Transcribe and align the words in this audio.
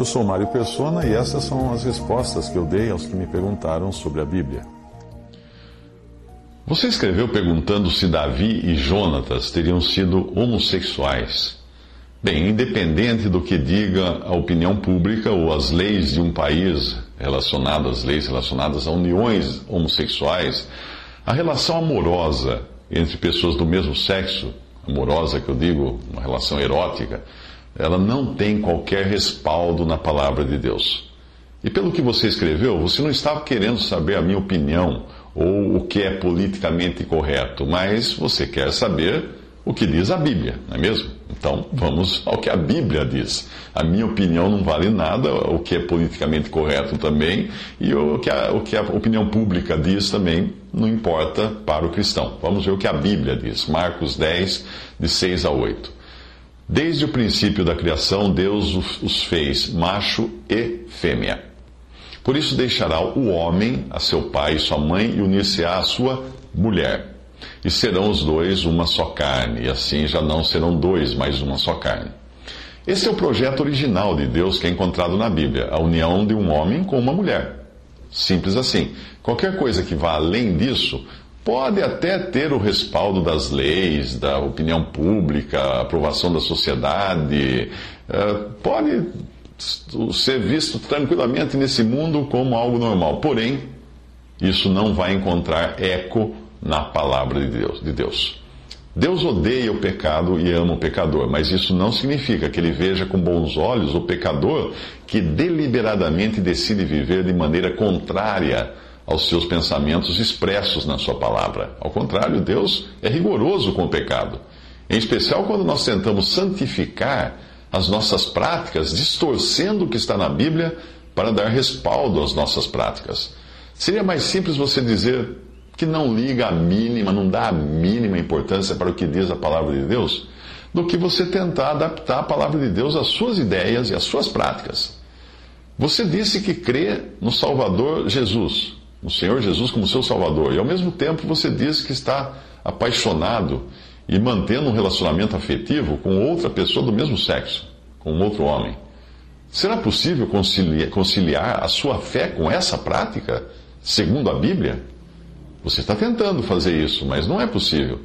Eu 0.00 0.04
sou 0.06 0.24
Mário 0.24 0.46
Persona 0.46 1.04
e 1.04 1.12
essas 1.12 1.44
são 1.44 1.74
as 1.74 1.84
respostas 1.84 2.48
que 2.48 2.56
eu 2.56 2.64
dei 2.64 2.90
aos 2.90 3.04
que 3.04 3.14
me 3.14 3.26
perguntaram 3.26 3.92
sobre 3.92 4.22
a 4.22 4.24
Bíblia. 4.24 4.62
Você 6.66 6.88
escreveu 6.88 7.28
perguntando 7.28 7.90
se 7.90 8.08
Davi 8.08 8.62
e 8.64 8.76
Jonatas 8.76 9.50
teriam 9.50 9.78
sido 9.78 10.32
homossexuais. 10.34 11.58
Bem, 12.22 12.48
independente 12.48 13.28
do 13.28 13.42
que 13.42 13.58
diga 13.58 14.22
a 14.24 14.34
opinião 14.34 14.74
pública 14.74 15.30
ou 15.32 15.52
as 15.52 15.70
leis 15.70 16.14
de 16.14 16.20
um 16.22 16.32
país 16.32 16.96
relacionadas, 17.18 18.02
leis 18.02 18.26
relacionadas 18.26 18.88
a 18.88 18.90
uniões 18.92 19.60
homossexuais, 19.68 20.66
a 21.26 21.34
relação 21.34 21.76
amorosa 21.76 22.62
entre 22.90 23.18
pessoas 23.18 23.54
do 23.54 23.66
mesmo 23.66 23.94
sexo, 23.94 24.50
amorosa 24.88 25.40
que 25.40 25.50
eu 25.50 25.54
digo, 25.54 26.00
uma 26.10 26.22
relação 26.22 26.58
erótica, 26.58 27.22
ela 27.78 27.98
não 27.98 28.34
tem 28.34 28.60
qualquer 28.60 29.06
respaldo 29.06 29.84
na 29.86 29.96
palavra 29.96 30.44
de 30.44 30.58
Deus. 30.58 31.10
E 31.62 31.68
pelo 31.68 31.92
que 31.92 32.00
você 32.00 32.26
escreveu, 32.26 32.78
você 32.78 33.02
não 33.02 33.10
estava 33.10 33.42
querendo 33.42 33.80
saber 33.80 34.16
a 34.16 34.22
minha 34.22 34.38
opinião 34.38 35.04
ou 35.34 35.76
o 35.76 35.86
que 35.86 36.02
é 36.02 36.10
politicamente 36.16 37.04
correto, 37.04 37.66
mas 37.66 38.14
você 38.14 38.46
quer 38.46 38.72
saber 38.72 39.40
o 39.64 39.74
que 39.74 39.86
diz 39.86 40.10
a 40.10 40.16
Bíblia, 40.16 40.58
não 40.68 40.76
é 40.76 40.80
mesmo? 40.80 41.10
Então 41.28 41.66
vamos 41.72 42.22
ao 42.24 42.38
que 42.38 42.48
a 42.48 42.56
Bíblia 42.56 43.04
diz. 43.04 43.48
A 43.74 43.84
minha 43.84 44.06
opinião 44.06 44.50
não 44.50 44.64
vale 44.64 44.88
nada, 44.88 45.32
o 45.32 45.58
que 45.58 45.76
é 45.76 45.78
politicamente 45.78 46.48
correto 46.48 46.96
também, 46.98 47.50
e 47.78 47.94
o 47.94 48.18
que 48.18 48.30
a, 48.30 48.52
o 48.52 48.62
que 48.62 48.76
a 48.76 48.82
opinião 48.82 49.28
pública 49.28 49.76
diz 49.76 50.10
também 50.10 50.54
não 50.72 50.88
importa 50.88 51.48
para 51.66 51.84
o 51.84 51.90
cristão. 51.90 52.38
Vamos 52.40 52.64
ver 52.64 52.72
o 52.72 52.78
que 52.78 52.86
a 52.86 52.92
Bíblia 52.92 53.36
diz. 53.36 53.66
Marcos 53.66 54.16
10, 54.16 54.64
de 54.98 55.08
6 55.08 55.44
a 55.44 55.50
8. 55.50 55.99
Desde 56.72 57.04
o 57.04 57.08
princípio 57.08 57.64
da 57.64 57.74
criação, 57.74 58.30
Deus 58.30 58.76
os 59.02 59.24
fez 59.24 59.68
macho 59.72 60.30
e 60.48 60.86
fêmea. 60.88 61.42
Por 62.22 62.36
isso 62.36 62.54
deixará 62.54 63.00
o 63.00 63.26
homem 63.26 63.86
a 63.90 63.98
seu 63.98 64.30
pai 64.30 64.54
e 64.54 64.60
sua 64.60 64.78
mãe 64.78 65.12
e 65.16 65.20
unir-se-á 65.20 65.78
à 65.78 65.82
sua 65.82 66.24
mulher. 66.54 67.16
E 67.64 67.70
serão 67.72 68.08
os 68.08 68.22
dois 68.22 68.64
uma 68.64 68.86
só 68.86 69.06
carne, 69.06 69.66
e 69.66 69.68
assim 69.68 70.06
já 70.06 70.22
não 70.22 70.44
serão 70.44 70.76
dois, 70.76 71.12
mas 71.12 71.42
uma 71.42 71.58
só 71.58 71.74
carne. 71.74 72.12
Esse 72.86 73.08
é 73.08 73.10
o 73.10 73.16
projeto 73.16 73.64
original 73.64 74.14
de 74.14 74.26
Deus 74.26 74.60
que 74.60 74.68
é 74.68 74.70
encontrado 74.70 75.16
na 75.16 75.28
Bíblia, 75.28 75.70
a 75.72 75.80
união 75.80 76.24
de 76.24 76.34
um 76.34 76.52
homem 76.52 76.84
com 76.84 77.00
uma 77.00 77.12
mulher. 77.12 77.66
Simples 78.12 78.54
assim. 78.54 78.94
Qualquer 79.24 79.56
coisa 79.56 79.82
que 79.82 79.96
vá 79.96 80.12
além 80.12 80.56
disso 80.56 81.04
pode 81.44 81.82
até 81.82 82.18
ter 82.18 82.52
o 82.52 82.58
respaldo 82.58 83.22
das 83.22 83.50
leis, 83.50 84.18
da 84.18 84.38
opinião 84.38 84.84
pública, 84.84 85.80
aprovação 85.80 86.32
da 86.32 86.40
sociedade, 86.40 87.70
eh, 88.08 88.34
pode 88.62 89.06
ser 90.12 90.40
visto 90.40 90.78
tranquilamente 90.78 91.56
nesse 91.56 91.82
mundo 91.82 92.26
como 92.30 92.54
algo 92.54 92.78
normal. 92.78 93.18
Porém, 93.18 93.60
isso 94.40 94.68
não 94.68 94.94
vai 94.94 95.12
encontrar 95.12 95.80
eco 95.82 96.34
na 96.62 96.80
palavra 96.80 97.40
de 97.40 97.58
Deus. 97.58 97.80
De 97.82 97.92
Deus. 97.92 98.40
Deus 98.94 99.24
odeia 99.24 99.70
o 99.70 99.78
pecado 99.78 100.40
e 100.40 100.52
ama 100.52 100.74
o 100.74 100.78
pecador, 100.78 101.30
mas 101.30 101.50
isso 101.50 101.72
não 101.74 101.92
significa 101.92 102.50
que 102.50 102.58
ele 102.58 102.72
veja 102.72 103.06
com 103.06 103.18
bons 103.18 103.56
olhos 103.56 103.94
o 103.94 104.00
pecador 104.00 104.72
que 105.06 105.20
deliberadamente 105.20 106.40
decide 106.40 106.84
viver 106.84 107.22
de 107.22 107.32
maneira 107.32 107.70
contrária 107.70 108.72
aos 109.10 109.28
seus 109.28 109.44
pensamentos 109.44 110.20
expressos 110.20 110.86
na 110.86 110.96
sua 110.96 111.16
palavra. 111.16 111.76
Ao 111.80 111.90
contrário, 111.90 112.40
Deus 112.40 112.86
é 113.02 113.08
rigoroso 113.08 113.72
com 113.72 113.84
o 113.84 113.88
pecado. 113.88 114.40
Em 114.88 114.96
especial 114.96 115.44
quando 115.44 115.64
nós 115.64 115.84
tentamos 115.84 116.28
santificar 116.28 117.36
as 117.72 117.88
nossas 117.88 118.24
práticas, 118.24 118.94
distorcendo 118.96 119.84
o 119.84 119.88
que 119.88 119.96
está 119.96 120.16
na 120.16 120.28
Bíblia 120.28 120.78
para 121.12 121.32
dar 121.32 121.48
respaldo 121.48 122.22
às 122.22 122.34
nossas 122.34 122.68
práticas. 122.68 123.34
Seria 123.74 124.04
mais 124.04 124.22
simples 124.22 124.56
você 124.56 124.80
dizer 124.80 125.38
que 125.76 125.84
não 125.84 126.14
liga 126.14 126.46
a 126.46 126.52
mínima, 126.52 127.12
não 127.12 127.28
dá 127.28 127.48
a 127.48 127.52
mínima 127.52 128.16
importância 128.16 128.76
para 128.76 128.90
o 128.90 128.94
que 128.94 129.06
diz 129.06 129.28
a 129.28 129.36
palavra 129.36 129.72
de 129.72 129.86
Deus, 129.86 130.28
do 130.72 130.86
que 130.86 130.96
você 130.96 131.26
tentar 131.26 131.72
adaptar 131.72 132.20
a 132.20 132.24
palavra 132.24 132.60
de 132.60 132.68
Deus 132.68 132.94
às 132.94 133.08
suas 133.08 133.38
ideias 133.38 133.90
e 133.90 133.94
às 133.94 134.04
suas 134.04 134.28
práticas. 134.28 135.00
Você 135.76 136.04
disse 136.04 136.42
que 136.42 136.54
crê 136.54 137.02
no 137.20 137.32
Salvador 137.32 138.08
Jesus, 138.08 138.79
no 139.02 139.10
Senhor 139.10 139.40
Jesus 139.40 139.70
como 139.70 139.86
seu 139.86 140.02
Salvador, 140.02 140.52
e 140.52 140.58
ao 140.58 140.64
mesmo 140.64 140.90
tempo 140.90 141.26
você 141.26 141.50
diz 141.50 141.82
que 141.82 141.92
está 141.92 142.34
apaixonado 142.64 143.64
e 144.08 144.18
mantendo 144.18 144.68
um 144.68 144.72
relacionamento 144.72 145.36
afetivo 145.36 145.96
com 145.98 146.28
outra 146.28 146.50
pessoa 146.50 146.84
do 146.84 146.92
mesmo 146.92 147.16
sexo, 147.16 147.66
com 147.98 148.18
outro 148.18 148.44
homem. 148.44 148.76
Será 149.50 149.76
possível 149.76 150.26
conciliar, 150.26 150.90
conciliar 150.90 151.64
a 151.64 151.68
sua 151.68 151.98
fé 151.98 152.28
com 152.28 152.50
essa 152.50 152.76
prática, 152.76 153.44
segundo 153.82 154.30
a 154.30 154.38
Bíblia? 154.38 154.82
Você 155.64 155.80
está 155.80 155.94
tentando 155.94 156.42
fazer 156.42 156.76
isso, 156.82 157.04
mas 157.06 157.26
não 157.26 157.40
é 157.40 157.46
possível. 157.46 158.00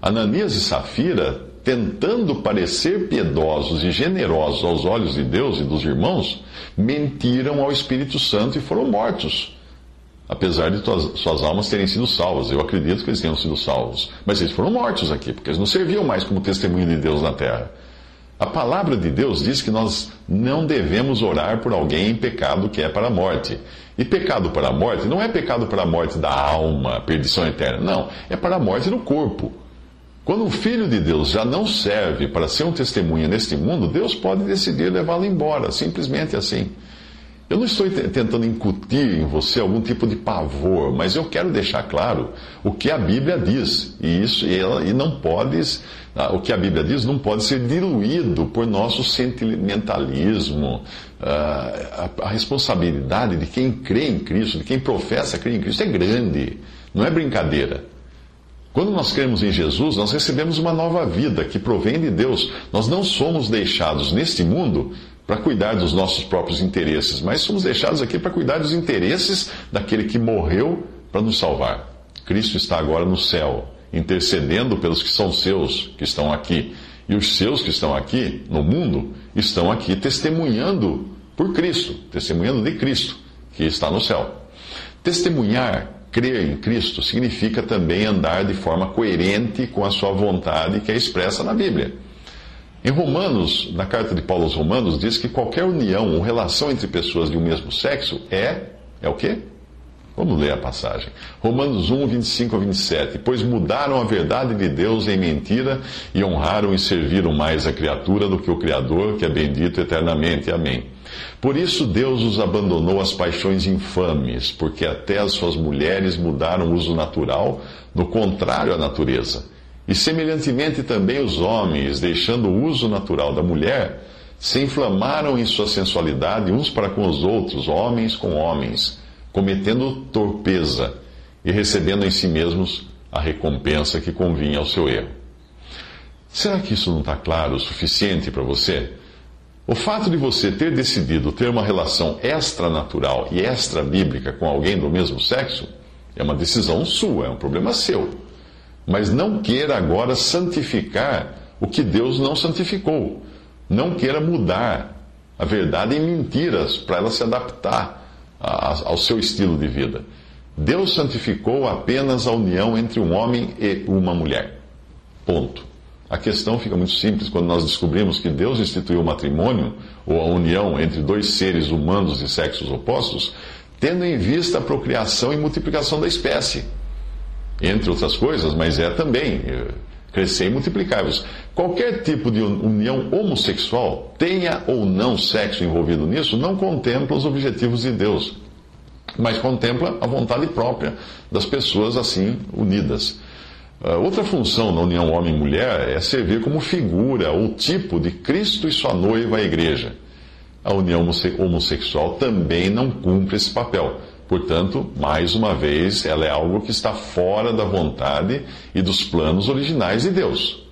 Ananias 0.00 0.54
e 0.54 0.60
Safira, 0.60 1.40
tentando 1.62 2.36
parecer 2.36 3.08
piedosos 3.08 3.82
e 3.82 3.90
generosos 3.90 4.64
aos 4.64 4.84
olhos 4.84 5.14
de 5.14 5.24
Deus 5.24 5.58
e 5.58 5.64
dos 5.64 5.84
irmãos, 5.84 6.42
mentiram 6.76 7.62
ao 7.62 7.72
Espírito 7.72 8.18
Santo 8.18 8.58
e 8.58 8.60
foram 8.60 8.88
mortos 8.88 9.56
apesar 10.28 10.70
de 10.70 10.82
suas 11.18 11.42
almas 11.42 11.68
terem 11.68 11.86
sido 11.86 12.06
salvas. 12.06 12.50
Eu 12.50 12.60
acredito 12.60 13.04
que 13.04 13.10
eles 13.10 13.20
tenham 13.20 13.36
sido 13.36 13.56
salvos. 13.56 14.10
Mas 14.24 14.40
eles 14.40 14.52
foram 14.52 14.70
mortos 14.70 15.12
aqui, 15.12 15.32
porque 15.32 15.50
eles 15.50 15.58
não 15.58 15.66
serviam 15.66 16.04
mais 16.04 16.24
como 16.24 16.40
testemunho 16.40 16.86
de 16.86 16.96
Deus 16.96 17.22
na 17.22 17.32
terra. 17.32 17.70
A 18.38 18.46
palavra 18.46 18.96
de 18.96 19.08
Deus 19.08 19.42
diz 19.42 19.62
que 19.62 19.70
nós 19.70 20.12
não 20.28 20.66
devemos 20.66 21.22
orar 21.22 21.60
por 21.60 21.72
alguém 21.72 22.10
em 22.10 22.14
pecado 22.14 22.68
que 22.68 22.82
é 22.82 22.88
para 22.88 23.06
a 23.06 23.10
morte. 23.10 23.58
E 23.96 24.04
pecado 24.04 24.50
para 24.50 24.68
a 24.68 24.72
morte 24.72 25.06
não 25.06 25.22
é 25.22 25.28
pecado 25.28 25.66
para 25.66 25.82
a 25.82 25.86
morte 25.86 26.18
da 26.18 26.30
alma, 26.30 27.00
perdição 27.00 27.46
eterna. 27.46 27.80
Não, 27.80 28.08
é 28.28 28.36
para 28.36 28.56
a 28.56 28.58
morte 28.58 28.90
do 28.90 28.98
corpo. 28.98 29.52
Quando 30.22 30.44
o 30.44 30.50
Filho 30.50 30.86
de 30.86 31.00
Deus 31.00 31.30
já 31.30 31.44
não 31.44 31.66
serve 31.66 32.28
para 32.28 32.48
ser 32.48 32.64
um 32.64 32.72
testemunha 32.72 33.26
neste 33.26 33.56
mundo, 33.56 33.86
Deus 33.86 34.14
pode 34.14 34.42
decidir 34.42 34.92
levá-lo 34.92 35.24
embora, 35.24 35.70
simplesmente 35.70 36.36
assim. 36.36 36.72
Eu 37.48 37.58
não 37.58 37.64
estou 37.64 37.88
tentando 37.88 38.44
incutir 38.44 39.20
em 39.20 39.24
você 39.24 39.60
algum 39.60 39.80
tipo 39.80 40.04
de 40.04 40.16
pavor, 40.16 40.92
mas 40.92 41.14
eu 41.14 41.26
quero 41.26 41.50
deixar 41.52 41.84
claro 41.84 42.30
o 42.64 42.72
que 42.72 42.90
a 42.90 42.98
Bíblia 42.98 43.38
diz. 43.38 43.96
E 44.00 44.20
isso 44.20 44.44
e, 44.46 44.58
ela, 44.58 44.82
e 44.82 44.92
não 44.92 45.20
pode, 45.20 45.60
ah, 46.16 46.34
o 46.34 46.40
que 46.40 46.52
a 46.52 46.56
Bíblia 46.56 46.82
diz 46.82 47.04
não 47.04 47.18
pode 47.18 47.44
ser 47.44 47.64
diluído 47.64 48.46
por 48.46 48.66
nosso 48.66 49.04
sentimentalismo. 49.04 50.82
Ah, 51.20 52.08
a, 52.18 52.24
a 52.24 52.28
responsabilidade 52.28 53.36
de 53.36 53.46
quem 53.46 53.70
crê 53.70 54.08
em 54.08 54.18
Cristo, 54.18 54.58
de 54.58 54.64
quem 54.64 54.80
professa 54.80 55.38
crer 55.38 55.54
em 55.54 55.60
Cristo, 55.60 55.84
é 55.84 55.86
grande, 55.86 56.58
não 56.92 57.06
é 57.06 57.10
brincadeira. 57.12 57.84
Quando 58.72 58.90
nós 58.90 59.12
cremos 59.12 59.42
em 59.44 59.52
Jesus, 59.52 59.96
nós 59.96 60.10
recebemos 60.10 60.58
uma 60.58 60.72
nova 60.72 61.06
vida 61.06 61.44
que 61.44 61.60
provém 61.60 61.98
de 62.00 62.10
Deus. 62.10 62.52
Nós 62.72 62.88
não 62.88 63.04
somos 63.04 63.48
deixados 63.48 64.12
neste 64.12 64.42
mundo 64.42 64.92
para 65.26 65.38
cuidar 65.38 65.74
dos 65.74 65.92
nossos 65.92 66.22
próprios 66.24 66.60
interesses, 66.60 67.20
mas 67.20 67.40
somos 67.40 67.64
deixados 67.64 68.00
aqui 68.00 68.18
para 68.18 68.30
cuidar 68.30 68.58
dos 68.58 68.72
interesses 68.72 69.50
daquele 69.72 70.04
que 70.04 70.18
morreu 70.18 70.86
para 71.10 71.20
nos 71.20 71.38
salvar. 71.38 71.90
Cristo 72.24 72.56
está 72.56 72.78
agora 72.78 73.04
no 73.04 73.16
céu, 73.16 73.68
intercedendo 73.92 74.76
pelos 74.76 75.02
que 75.02 75.08
são 75.08 75.32
seus, 75.32 75.90
que 75.98 76.04
estão 76.04 76.32
aqui. 76.32 76.74
E 77.08 77.14
os 77.14 77.36
seus 77.36 77.62
que 77.62 77.70
estão 77.70 77.94
aqui, 77.94 78.44
no 78.50 78.62
mundo, 78.62 79.14
estão 79.34 79.70
aqui 79.70 79.94
testemunhando 79.96 81.08
por 81.36 81.52
Cristo, 81.52 81.94
testemunhando 82.10 82.62
de 82.62 82.76
Cristo, 82.76 83.16
que 83.52 83.64
está 83.64 83.90
no 83.90 84.00
céu. 84.00 84.42
Testemunhar, 85.02 85.88
crer 86.10 86.50
em 86.50 86.56
Cristo, 86.56 87.02
significa 87.02 87.62
também 87.62 88.06
andar 88.06 88.44
de 88.44 88.54
forma 88.54 88.88
coerente 88.88 89.66
com 89.68 89.84
a 89.84 89.90
sua 89.90 90.12
vontade 90.12 90.80
que 90.80 90.90
é 90.90 90.96
expressa 90.96 91.44
na 91.44 91.54
Bíblia. 91.54 91.94
Em 92.86 92.90
Romanos, 92.90 93.72
na 93.74 93.84
carta 93.84 94.14
de 94.14 94.22
Paulo 94.22 94.44
aos 94.44 94.54
Romanos, 94.54 94.96
diz 94.96 95.18
que 95.18 95.28
qualquer 95.28 95.64
união 95.64 96.14
ou 96.14 96.20
relação 96.20 96.70
entre 96.70 96.86
pessoas 96.86 97.28
de 97.28 97.36
um 97.36 97.40
mesmo 97.40 97.72
sexo 97.72 98.20
é, 98.30 98.60
é 99.02 99.08
o 99.08 99.14
quê? 99.14 99.38
Vamos 100.16 100.38
ler 100.38 100.52
a 100.52 100.56
passagem. 100.56 101.08
Romanos 101.40 101.90
1, 101.90 102.06
25 102.06 102.54
a 102.54 102.58
27. 102.60 103.18
Pois 103.18 103.42
mudaram 103.42 104.00
a 104.00 104.04
verdade 104.04 104.54
de 104.54 104.68
Deus 104.68 105.08
em 105.08 105.16
mentira 105.16 105.80
e 106.14 106.22
honraram 106.22 106.72
e 106.72 106.78
serviram 106.78 107.32
mais 107.32 107.66
a 107.66 107.72
criatura 107.72 108.28
do 108.28 108.38
que 108.38 108.52
o 108.52 108.56
Criador, 108.56 109.16
que 109.16 109.24
é 109.24 109.28
bendito 109.28 109.80
eternamente. 109.80 110.52
Amém. 110.52 110.84
Por 111.40 111.56
isso 111.56 111.88
Deus 111.88 112.22
os 112.22 112.38
abandonou 112.38 113.00
às 113.00 113.12
paixões 113.12 113.66
infames, 113.66 114.52
porque 114.52 114.86
até 114.86 115.18
as 115.18 115.32
suas 115.32 115.56
mulheres 115.56 116.16
mudaram 116.16 116.68
o 116.68 116.74
uso 116.74 116.94
natural, 116.94 117.60
no 117.92 118.06
contrário 118.06 118.72
à 118.72 118.78
natureza. 118.78 119.55
E 119.86 119.94
semelhantemente 119.94 120.82
também 120.82 121.22
os 121.22 121.38
homens, 121.38 122.00
deixando 122.00 122.48
o 122.48 122.64
uso 122.64 122.88
natural 122.88 123.34
da 123.34 123.42
mulher, 123.42 124.02
se 124.38 124.60
inflamaram 124.62 125.38
em 125.38 125.46
sua 125.46 125.66
sensualidade 125.66 126.52
uns 126.52 126.68
para 126.68 126.90
com 126.90 127.06
os 127.06 127.22
outros, 127.22 127.68
homens 127.68 128.14
com 128.16 128.34
homens 128.34 128.98
cometendo 129.36 130.06
torpeza 130.10 130.94
e 131.44 131.52
recebendo 131.52 132.06
em 132.06 132.10
si 132.10 132.26
mesmos 132.26 132.86
a 133.12 133.20
recompensa 133.20 134.00
que 134.00 134.10
convinha 134.10 134.58
ao 134.58 134.64
seu 134.64 134.88
erro. 134.88 135.10
Será 136.26 136.58
que 136.58 136.72
isso 136.72 136.90
não 136.90 137.00
está 137.00 137.16
claro 137.16 137.56
o 137.56 137.60
suficiente 137.60 138.30
para 138.30 138.42
você? 138.42 138.94
O 139.66 139.74
fato 139.74 140.08
de 140.08 140.16
você 140.16 140.50
ter 140.50 140.74
decidido 140.74 141.32
ter 141.32 141.50
uma 141.50 141.62
relação 141.62 142.18
extranatural 142.22 143.28
e 143.30 143.40
extra-bíblica 143.40 144.32
com 144.32 144.46
alguém 144.46 144.78
do 144.78 144.88
mesmo 144.88 145.20
sexo 145.20 145.68
é 146.16 146.22
uma 146.22 146.34
decisão 146.34 146.82
sua, 146.86 147.26
é 147.26 147.28
um 147.28 147.36
problema 147.36 147.74
seu. 147.74 148.08
Mas 148.86 149.12
não 149.12 149.42
queira 149.42 149.76
agora 149.76 150.14
santificar 150.14 151.34
o 151.60 151.66
que 151.66 151.82
Deus 151.82 152.20
não 152.20 152.36
santificou. 152.36 153.22
Não 153.68 153.94
queira 153.94 154.20
mudar 154.20 154.96
a 155.38 155.44
verdade 155.44 155.96
em 155.96 156.00
mentiras 156.00 156.76
para 156.76 156.98
ela 156.98 157.10
se 157.10 157.22
adaptar 157.22 158.04
ao 158.38 158.96
seu 158.96 159.18
estilo 159.18 159.58
de 159.58 159.66
vida. 159.66 160.04
Deus 160.56 160.94
santificou 160.94 161.68
apenas 161.68 162.26
a 162.26 162.32
união 162.32 162.78
entre 162.78 163.00
um 163.00 163.12
homem 163.12 163.54
e 163.58 163.84
uma 163.86 164.14
mulher. 164.14 164.60
Ponto. 165.24 165.64
A 166.08 166.16
questão 166.16 166.58
fica 166.58 166.76
muito 166.76 166.92
simples 166.92 167.28
quando 167.28 167.46
nós 167.46 167.64
descobrimos 167.64 168.20
que 168.20 168.28
Deus 168.28 168.60
instituiu 168.60 169.00
o 169.00 169.04
matrimônio, 169.04 169.74
ou 170.06 170.20
a 170.20 170.24
união 170.24 170.80
entre 170.80 171.02
dois 171.02 171.30
seres 171.30 171.70
humanos 171.70 172.20
de 172.20 172.28
sexos 172.28 172.70
opostos, 172.70 173.34
tendo 173.80 174.04
em 174.04 174.16
vista 174.16 174.58
a 174.58 174.60
procriação 174.60 175.32
e 175.32 175.36
multiplicação 175.36 176.00
da 176.00 176.06
espécie. 176.06 176.64
Entre 177.60 177.88
outras 177.88 178.16
coisas, 178.16 178.54
mas 178.54 178.78
é 178.78 178.90
também 178.90 179.40
eh, 179.46 179.68
crescer 180.12 180.46
e 180.46 180.50
multiplicar-vos. 180.50 181.24
Qualquer 181.54 182.02
tipo 182.02 182.30
de 182.30 182.42
união 182.42 183.08
homossexual, 183.10 184.14
tenha 184.18 184.62
ou 184.66 184.84
não 184.84 185.16
sexo 185.16 185.64
envolvido 185.64 186.06
nisso, 186.06 186.36
não 186.36 186.56
contempla 186.56 187.16
os 187.16 187.24
objetivos 187.24 187.82
de 187.82 187.92
Deus, 187.92 188.36
mas 189.18 189.38
contempla 189.38 189.96
a 190.00 190.06
vontade 190.06 190.46
própria 190.48 190.94
das 191.32 191.46
pessoas 191.46 191.96
assim 191.96 192.38
unidas. 192.52 193.18
Uh, 193.80 194.02
outra 194.02 194.24
função 194.24 194.74
da 194.74 194.80
união 194.80 195.12
homem-mulher 195.12 195.90
é 195.90 196.00
servir 196.00 196.40
como 196.40 196.60
figura 196.60 197.30
ou 197.30 197.54
tipo 197.54 198.00
de 198.00 198.10
Cristo 198.10 198.66
e 198.66 198.72
sua 198.72 198.94
noiva, 198.94 199.36
a 199.36 199.42
igreja. 199.42 199.94
A 200.64 200.74
união 200.74 201.06
homossexual 201.38 202.14
também 202.14 202.68
não 202.70 202.90
cumpre 202.90 203.36
esse 203.36 203.50
papel 203.50 204.00
Portanto, 204.28 204.90
mais 204.96 205.34
uma 205.34 205.54
vez, 205.54 206.04
ela 206.04 206.24
é 206.24 206.30
algo 206.30 206.60
que 206.60 206.70
está 206.70 206.92
fora 206.92 207.52
da 207.52 207.64
vontade 207.64 208.42
e 208.74 208.82
dos 208.82 209.04
planos 209.04 209.48
originais 209.48 210.02
de 210.02 210.10
Deus. 210.10 210.66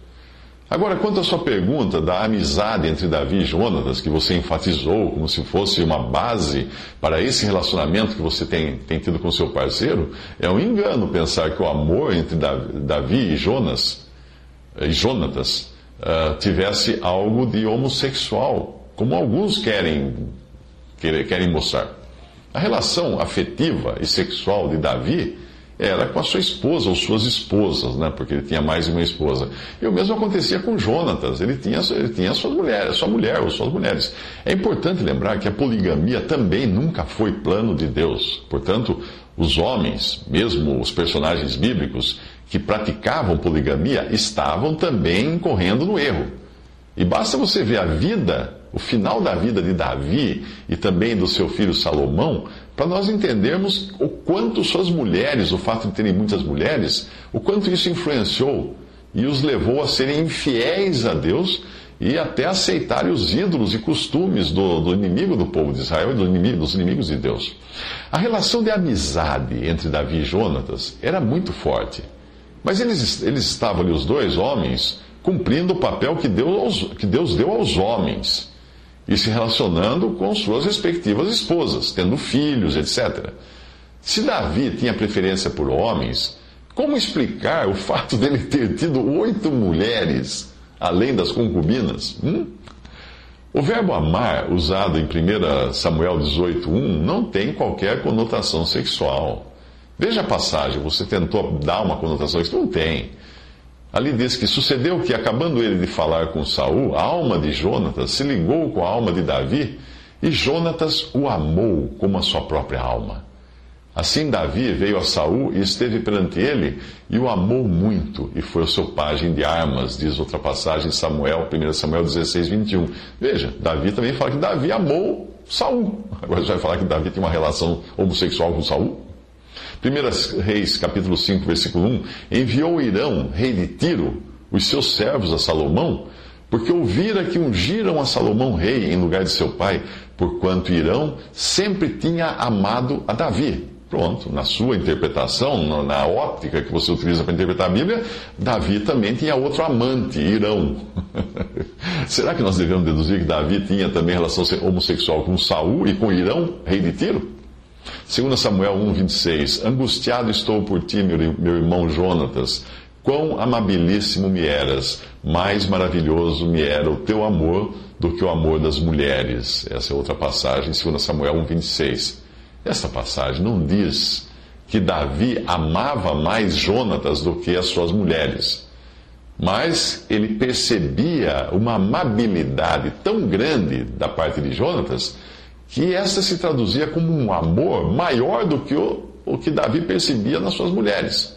Agora, 0.69 0.97
quanto 0.97 1.21
à 1.21 1.23
sua 1.23 1.39
pergunta 1.39 2.01
da 2.01 2.25
amizade 2.25 2.89
entre 2.89 3.07
Davi 3.07 3.37
e 3.37 3.45
Jonatas, 3.45 4.01
que 4.01 4.09
você 4.09 4.35
enfatizou 4.35 5.11
como 5.11 5.29
se 5.29 5.45
fosse 5.45 5.83
uma 5.83 5.99
base 5.99 6.69
para 7.01 7.21
esse 7.21 7.47
relacionamento 7.47 8.17
que 8.17 8.23
você 8.23 8.45
tem, 8.45 8.79
tem 8.79 8.99
tido 8.99 9.19
com 9.19 9.31
seu 9.31 9.51
parceiro, 9.51 10.13
é 10.41 10.49
um 10.51 10.59
engano 10.59 11.09
pensar 11.09 11.51
que 11.51 11.63
o 11.63 11.69
amor 11.69 12.13
entre 12.13 12.37
Davi 12.37 13.35
e 13.35 13.37
Jonas, 13.37 14.09
e 14.81 14.91
Jonatas 14.91 15.73
uh, 16.01 16.37
tivesse 16.39 16.99
algo 17.03 17.47
de 17.47 17.67
homossexual, 17.67 18.89
como 18.97 19.15
alguns 19.15 19.59
querem, 19.59 20.31
querem 20.99 21.53
mostrar. 21.53 22.04
A 22.55 22.61
relação 22.61 23.21
afetiva 23.21 23.97
e 24.01 24.07
sexual 24.07 24.69
de 24.69 24.77
Davi 24.77 25.37
era 25.77 26.07
com 26.07 26.21
a 26.21 26.23
sua 26.23 26.39
esposa 26.39 26.89
ou 26.89 26.95
suas 26.95 27.25
esposas, 27.25 27.97
né? 27.97 28.13
Porque 28.17 28.33
ele 28.33 28.47
tinha 28.47 28.63
mais 28.63 28.85
de 28.85 28.93
uma 28.93 29.03
esposa. 29.03 29.51
E 29.83 29.87
o 29.89 29.91
mesmo 29.91 30.15
acontecia 30.15 30.61
com 30.61 30.79
Jonatas. 30.79 31.41
Ele 31.41 31.57
tinha, 31.57 31.81
ele 31.91 32.11
tinha 32.11 32.33
suas 32.33 32.55
mulheres, 32.55 32.97
sua 32.97 33.09
mulher 33.09 33.41
ou 33.41 33.51
suas 33.51 33.73
mulheres. 33.73 34.15
É 34.45 34.53
importante 34.53 35.03
lembrar 35.03 35.41
que 35.41 35.49
a 35.49 35.51
poligamia 35.51 36.21
também 36.21 36.65
nunca 36.65 37.05
foi 37.05 37.33
plano 37.33 37.75
de 37.75 37.89
Deus. 37.89 38.45
Portanto, 38.49 39.03
os 39.37 39.59
homens, 39.59 40.25
mesmo 40.29 40.81
os 40.81 40.93
personagens 40.93 41.57
bíblicos 41.57 42.21
que 42.49 42.61
praticavam 42.61 43.37
poligamia, 43.37 44.07
estavam 44.13 44.77
também 44.77 45.41
correndo 45.41 45.85
no 45.85 45.99
erro. 45.99 46.27
E 46.97 47.05
basta 47.05 47.37
você 47.37 47.65
ver 47.65 47.81
a 47.81 47.85
vida 47.85 48.64
o 48.75 48.79
final 48.79 49.21
da 49.21 49.37
vida 49.37 49.63
de 49.63 49.73
Davi 49.73 50.45
e 50.69 50.77
também 50.77 51.17
do 51.17 51.29
seu 51.29 51.49
filho 51.49 51.73
Salomão, 51.73 52.47
para 52.75 52.87
nós 52.87 53.09
entendermos 53.09 53.93
o 54.01 54.09
quanto 54.09 54.65
suas 54.65 54.91
mulheres, 54.91 55.53
o 55.53 55.59
fato 55.59 55.87
de 55.87 55.95
terem 55.95 56.13
muitas 56.13 56.43
mulheres, 56.43 57.09
o 57.33 57.39
quanto 57.39 57.71
isso 57.71 57.89
influenciou 57.89 58.77
e 59.15 59.27
os 59.27 59.43
levou 59.43 59.81
a 59.81 59.87
serem 59.87 60.23
infiéis 60.23 61.07
a 61.07 61.15
Deus 61.15 61.63
e 62.01 62.19
até 62.19 62.47
aceitarem 62.47 63.13
os 63.13 63.33
ídolos 63.33 63.73
e 63.73 63.79
costumes 63.79 64.51
do, 64.51 64.81
do 64.81 64.93
inimigo 64.93 65.37
do 65.37 65.47
povo 65.47 65.73
de 65.73 65.79
Israel 65.79 66.11
e 66.11 66.15
do 66.15 66.25
inimigo, 66.25 66.59
dos 66.59 66.75
inimigos 66.75 67.07
de 67.07 67.17
Deus. 67.17 67.55
A 68.11 68.19
relação 68.19 68.61
de 68.61 68.73
amizade 68.73 69.69
entre 69.69 69.89
Davi 69.89 70.17
e 70.17 70.25
Jonatas 70.25 70.99
era 71.01 71.21
muito 71.21 71.53
forte. 71.53 72.03
Mas 72.65 72.81
eles, 72.81 73.23
eles 73.23 73.45
estavam 73.45 73.83
ali, 73.83 73.93
os 73.93 74.05
dois 74.05 74.37
homens, 74.37 74.99
cumprindo 75.23 75.75
o 75.75 75.77
papel 75.77 76.17
que 76.17 76.27
Deus, 76.27 76.91
que 76.99 77.07
Deus 77.07 77.37
deu 77.37 77.53
aos 77.53 77.77
homens 77.77 78.53
e 79.07 79.17
se 79.17 79.31
relacionando 79.31 80.11
com 80.13 80.35
suas 80.35 80.65
respectivas 80.65 81.29
esposas, 81.29 81.93
tendo 81.93 82.17
filhos, 82.17 82.77
etc. 82.77 83.33
Se 84.01 84.23
Davi 84.23 84.77
tinha 84.77 84.95
preferência 84.95 85.51
por 85.51 85.69
homens, 85.69 86.39
como 86.75 86.97
explicar 86.97 87.69
o 87.69 87.75
fato 87.77 88.17
dele 88.17 88.39
ter 88.39 88.75
tido 88.75 89.01
oito 89.19 89.51
mulheres, 89.51 90.53
além 90.81 91.15
das 91.15 91.31
concubinas? 91.31 92.17
Hum? 92.23 92.47
O 93.53 93.63
verbo 93.63 93.93
amar, 93.93 94.51
usado 94.53 94.99
em 94.99 95.05
1 95.05 95.73
Samuel 95.73 96.19
18,1, 96.19 96.67
não 97.01 97.25
tem 97.25 97.53
qualquer 97.53 98.03
conotação 98.03 98.67
sexual. 98.67 99.53
Veja 99.97 100.23
a 100.23 100.25
passagem, 100.25 100.83
você 100.83 101.07
tentou 101.07 101.53
dar 101.61 101.83
uma 101.83 101.97
conotação 101.99 102.41
sexual? 102.41 102.63
Não 102.63 102.69
tem. 102.69 103.13
Ali 103.95 104.13
diz 104.13 104.37
que 104.37 104.49
sucedeu 104.49 104.99
que, 104.99 105.15
acabando 105.15 105.63
ele 105.63 105.79
de 105.79 105.87
falar 105.87 106.33
com 106.33 106.45
Saul, 106.45 106.97
a 106.97 107.03
alma 107.03 107.39
de 107.39 107.53
Jonatas 107.53 108.11
se 108.11 108.25
ligou 108.25 108.73
com 108.73 108.85
a 108.85 108.89
alma 108.89 109.13
de 109.13 109.23
Davi, 109.23 109.79
e 110.21 110.33
Jonatas 110.33 111.15
o 111.15 111.29
amou 111.29 111.95
como 111.97 112.19
a 112.19 112.23
sua 112.23 112.41
própria 112.41 112.81
alma. 112.81 113.25
Assim 113.95 114.31
Davi 114.31 114.73
veio 114.73 114.99
a 114.99 115.05
Saul 115.05 115.53
e 115.55 115.61
esteve 115.61 116.01
perante 116.01 116.41
ele, 116.41 116.81
e 117.09 117.17
o 117.21 117.29
amou 117.29 117.69
muito, 117.69 118.33
e 118.35 118.43
foi 118.43 118.65
o 118.65 118.67
seu 118.67 118.87
pajem 118.87 119.33
de 119.33 119.45
armas, 119.45 119.97
diz 119.97 120.19
outra 120.19 120.41
passagem, 120.41 120.91
Samuel, 120.91 121.49
1 121.53 121.73
Samuel 121.73 122.03
16, 122.03 122.49
21. 122.49 122.89
Veja, 123.21 123.55
Davi 123.61 123.93
também 123.93 124.13
fala 124.15 124.33
que 124.33 124.39
Davi 124.39 124.73
amou 124.73 125.33
Saul. 125.49 126.05
Agora 126.21 126.41
você 126.41 126.49
vai 126.49 126.59
falar 126.59 126.79
que 126.79 126.85
Davi 126.85 127.11
tem 127.11 127.23
uma 127.23 127.31
relação 127.31 127.83
homossexual 127.97 128.55
com 128.55 128.61
Saul? 128.61 129.14
1 129.85 130.41
Reis, 130.41 130.79
capítulo 130.79 131.15
5, 131.15 131.45
versículo 131.45 131.87
1, 131.87 132.03
enviou 132.31 132.81
Irão, 132.81 133.29
rei 133.35 133.53
de 133.53 133.67
Tiro, 133.67 134.23
os 134.51 134.67
seus 134.67 134.97
servos 134.97 135.31
a 135.31 135.39
Salomão, 135.39 136.07
porque 136.49 136.73
ouvira 136.73 137.25
que 137.25 137.39
ungiram 137.39 138.01
a 138.01 138.07
Salomão 138.07 138.55
rei 138.55 138.91
em 138.91 138.97
lugar 138.97 139.25
de 139.25 139.31
seu 139.31 139.51
pai, 139.51 139.83
porquanto 140.17 140.73
Irão 140.73 141.19
sempre 141.33 141.91
tinha 141.91 142.29
amado 142.29 143.05
a 143.07 143.13
Davi. 143.13 143.69
Pronto, 143.91 144.33
na 144.33 144.43
sua 144.43 144.77
interpretação, 144.77 145.85
na 145.85 146.07
óptica 146.07 146.63
que 146.63 146.73
você 146.73 146.91
utiliza 146.91 147.23
para 147.23 147.35
interpretar 147.35 147.67
a 147.67 147.73
Bíblia, 147.73 148.03
Davi 148.39 148.81
também 148.81 149.15
tinha 149.15 149.37
outro 149.37 149.63
amante, 149.63 150.19
Irão. 150.19 150.79
Será 152.09 152.35
que 152.35 152.43
nós 152.43 152.57
devemos 152.57 152.85
deduzir 152.85 153.21
que 153.21 153.27
Davi 153.27 153.61
tinha 153.61 153.91
também 153.91 154.15
relação 154.15 154.45
homossexual 154.67 155.25
com 155.25 155.37
Saul 155.37 155.87
e 155.87 155.95
com 155.95 156.11
Irão, 156.11 156.55
rei 156.65 156.81
de 156.81 156.93
Tiro? 156.93 157.34
2 158.09 158.39
Samuel 158.39 158.77
1,26 158.77 159.65
Angustiado 159.65 160.31
estou 160.31 160.63
por 160.63 160.83
ti, 160.83 161.03
meu, 161.03 161.19
meu 161.39 161.57
irmão 161.57 161.89
Jonatas. 161.89 162.65
Quão 163.03 163.39
amabilíssimo 163.39 164.29
me 164.29 164.47
eras, 164.47 165.03
mais 165.23 165.67
maravilhoso 165.67 166.47
me 166.47 166.63
era 166.63 166.91
o 166.91 166.97
teu 166.97 167.23
amor 167.23 167.75
do 168.01 168.13
que 168.13 168.25
o 168.25 168.31
amor 168.31 168.59
das 168.59 168.79
mulheres. 168.79 169.67
Essa 169.71 169.93
é 169.93 169.97
outra 169.97 170.15
passagem, 170.15 170.73
2 170.73 171.03
Samuel 171.03 171.35
1,26. 171.47 172.17
Essa 172.65 172.89
passagem 172.89 173.43
não 173.43 173.65
diz 173.65 174.27
que 174.67 174.81
Davi 174.81 175.43
amava 175.47 176.15
mais 176.15 176.57
Jonatas 176.57 177.21
do 177.23 177.37
que 177.37 177.57
as 177.57 177.67
suas 177.67 177.93
mulheres. 177.93 178.67
Mas 179.39 180.07
ele 180.09 180.37
percebia 180.37 181.49
uma 181.53 181.75
amabilidade 181.75 182.93
tão 183.03 183.27
grande 183.27 183.85
da 183.85 184.09
parte 184.09 184.41
de 184.41 184.53
Jonatas 184.53 185.17
que 185.69 185.95
essa 185.95 186.23
se 186.23 186.39
traduzia 186.39 186.87
como 186.87 187.13
um 187.13 187.33
amor 187.33 187.93
maior 187.93 188.45
do 188.45 188.61
que 188.61 188.75
o 188.75 189.15
o 189.25 189.39
que 189.39 189.51
Davi 189.51 189.81
percebia 189.81 190.39
nas 190.39 190.55
suas 190.55 190.71
mulheres. 190.71 191.35